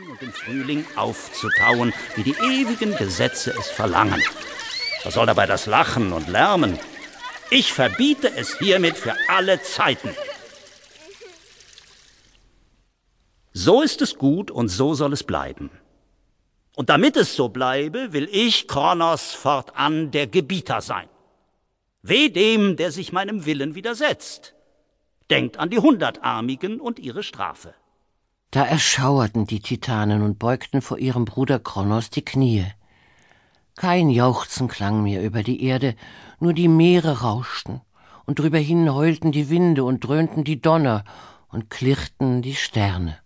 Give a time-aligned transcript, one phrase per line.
[0.00, 4.22] wachsen und im Frühling aufzutauen, wie die ewigen Gesetze es verlangen.
[5.04, 6.78] Was soll dabei das Lachen und Lärmen?
[7.50, 10.10] Ich verbiete es hiermit für alle Zeiten.
[13.52, 15.70] So ist es gut und so soll es bleiben.
[16.76, 21.08] Und damit es so bleibe, will ich, Kronos, fortan der Gebieter sein.
[22.02, 24.54] Weh dem, der sich meinem Willen widersetzt.
[25.28, 27.74] Denkt an die Hundertarmigen und ihre Strafe.
[28.50, 32.66] Da erschauerten die Titanen und beugten vor ihrem Bruder Kronos die Knie.
[33.76, 35.94] Kein Jauchzen klang mehr über die Erde,
[36.40, 37.80] nur die Meere rauschten,
[38.26, 41.04] und drüber hin heulten die Winde und dröhnten die Donner
[41.48, 43.18] und klirrten die Sterne.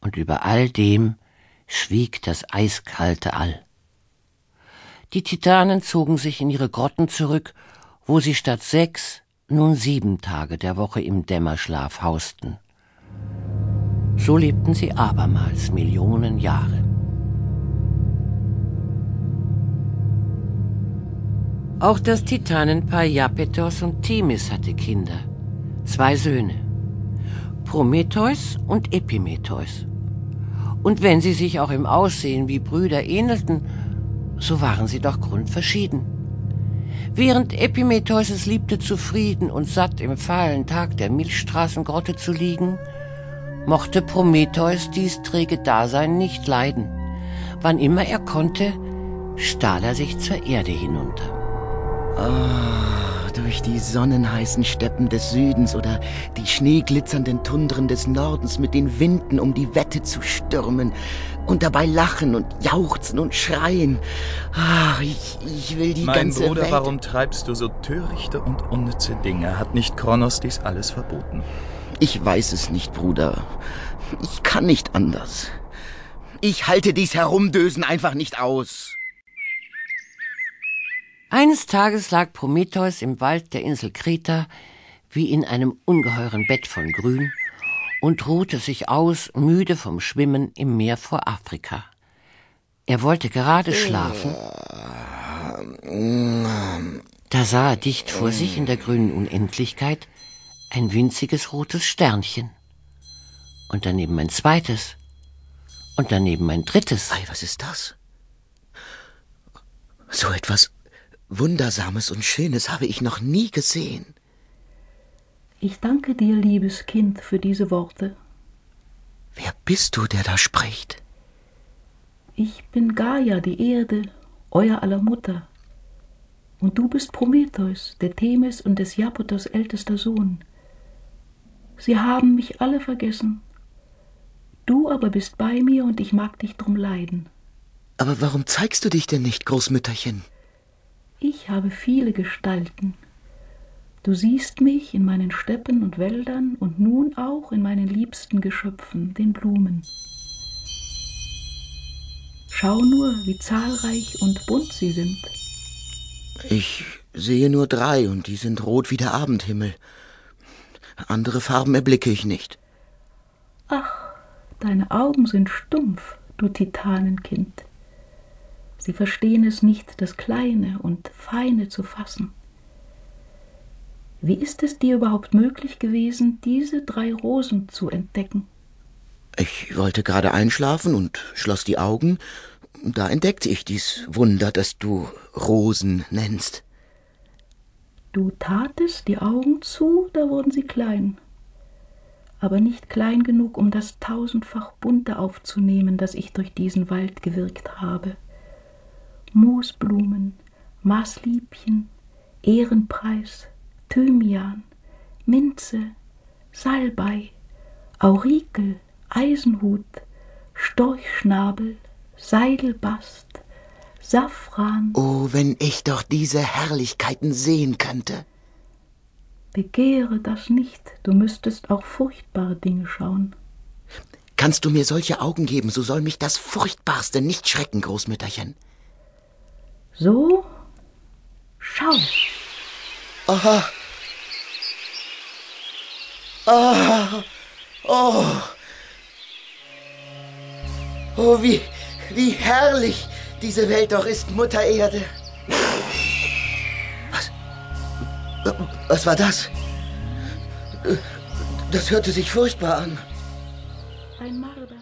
[0.00, 1.14] Und über all dem
[1.68, 3.64] schwieg das eiskalte All.
[5.12, 7.54] Die Titanen zogen sich in ihre Grotten zurück,
[8.04, 12.58] wo sie statt sechs nun sieben Tage der Woche im Dämmerschlaf hausten.
[14.16, 16.82] So lebten sie abermals Millionen Jahre.
[21.80, 25.18] Auch das Titanenpaar Japetos und Themis hatte Kinder,
[25.84, 26.54] zwei Söhne,
[27.64, 29.86] Prometheus und Epimetheus.
[30.84, 33.62] Und wenn sie sich auch im Aussehen wie Brüder ähnelten,
[34.38, 36.02] so waren sie doch grundverschieden.
[37.14, 42.78] Während Epimetheus es liebte, zufrieden und satt im fahlen Tag der Milchstraßengrotte zu liegen,
[43.66, 46.90] mochte Prometheus dies träge Dasein nicht leiden.
[47.60, 48.72] Wann immer er konnte,
[49.36, 51.24] stahl er sich zur Erde hinunter.
[52.16, 56.00] Oh, durch die sonnenheißen Steppen des Südens oder
[56.36, 60.92] die schneeglitzernden Tundren des Nordens mit den Winden um die Wette zu stürmen
[61.46, 63.98] und dabei lachen und jauchzen und schreien.
[64.54, 66.72] Ach, ich, ich will die mein ganze Bruder, Welt...
[66.72, 69.58] warum treibst du so törichte und unnütze Dinge?
[69.58, 71.42] Hat nicht Kronos dies alles verboten?
[72.02, 73.46] Ich weiß es nicht, Bruder.
[74.24, 75.52] Ich kann nicht anders.
[76.40, 78.96] Ich halte dies Herumdösen einfach nicht aus.
[81.30, 84.48] Eines Tages lag Prometheus im Wald der Insel Kreta
[85.10, 87.30] wie in einem ungeheuren Bett von Grün
[88.00, 91.84] und ruhte sich aus, müde vom Schwimmen im Meer vor Afrika.
[92.84, 94.34] Er wollte gerade schlafen.
[97.30, 100.08] Da sah er dicht vor sich in der grünen Unendlichkeit
[100.74, 102.50] ein winziges rotes Sternchen.
[103.68, 104.96] Und daneben ein zweites.
[105.96, 107.12] Und daneben ein drittes.
[107.12, 107.94] Ei, was ist das?
[110.08, 110.72] So etwas
[111.28, 114.14] Wundersames und Schönes habe ich noch nie gesehen.
[115.60, 118.16] Ich danke dir, liebes Kind, für diese Worte.
[119.34, 121.02] Wer bist du, der da spricht?
[122.34, 124.02] Ich bin Gaia, die Erde,
[124.50, 125.48] euer aller Mutter.
[126.60, 130.42] Und du bist Prometheus, der Themis und des Japotos ältester Sohn.
[131.78, 133.40] Sie haben mich alle vergessen.
[134.66, 137.26] Du aber bist bei mir und ich mag dich drum leiden.
[137.96, 140.22] Aber warum zeigst du dich denn nicht, Großmütterchen?
[141.18, 142.94] Ich habe viele Gestalten.
[144.02, 149.14] Du siehst mich in meinen Steppen und Wäldern und nun auch in meinen liebsten Geschöpfen,
[149.14, 149.82] den Blumen.
[152.50, 155.16] Schau nur, wie zahlreich und bunt sie sind.
[156.50, 156.84] Ich
[157.14, 159.74] sehe nur drei und die sind rot wie der Abendhimmel.
[161.08, 162.58] Andere Farben erblicke ich nicht.
[163.68, 163.92] Ach,
[164.60, 167.64] deine Augen sind stumpf, du Titanenkind.
[168.78, 172.32] Sie verstehen es nicht, das Kleine und Feine zu fassen.
[174.20, 178.46] Wie ist es dir überhaupt möglich gewesen, diese drei Rosen zu entdecken?
[179.36, 182.18] Ich wollte gerade einschlafen und schloss die Augen.
[182.84, 186.62] Da entdeckte ich dies Wunder, das du Rosen nennst.
[188.12, 191.16] Du tatest die Augen zu, da wurden sie klein.
[192.40, 197.80] Aber nicht klein genug, um das tausendfach bunte aufzunehmen, das ich durch diesen Wald gewirkt
[197.80, 198.16] habe.
[199.32, 200.34] Moosblumen,
[200.82, 201.88] Maßliebchen,
[202.42, 203.48] Ehrenpreis,
[203.88, 204.62] Thymian,
[205.24, 205.92] Minze,
[206.50, 207.30] Salbei,
[207.98, 209.86] Aurikel, Eisenhut,
[210.52, 211.78] Storchschnabel,
[212.16, 213.41] Seidelbast,
[214.02, 214.92] Safran.
[214.94, 218.26] Oh, wenn ich doch diese Herrlichkeiten sehen könnte.
[219.52, 223.36] Begehre das nicht, du müsstest auch furchtbare Dinge schauen.
[224.36, 228.56] Kannst du mir solche Augen geben, so soll mich das Furchtbarste nicht schrecken, Großmütterchen.
[229.94, 230.44] So,
[231.58, 231.94] schau.
[233.28, 233.64] Aha.
[236.46, 237.22] Ah.
[237.84, 238.24] Oh.
[241.16, 241.60] Oh, wie,
[242.14, 243.06] wie herrlich
[243.42, 245.02] diese Welt doch ist, Mutter Erde.
[247.10, 247.30] Was?
[248.88, 249.50] Was war das?
[251.70, 252.98] Das hörte sich furchtbar an.
[254.20, 254.81] Ein Marder.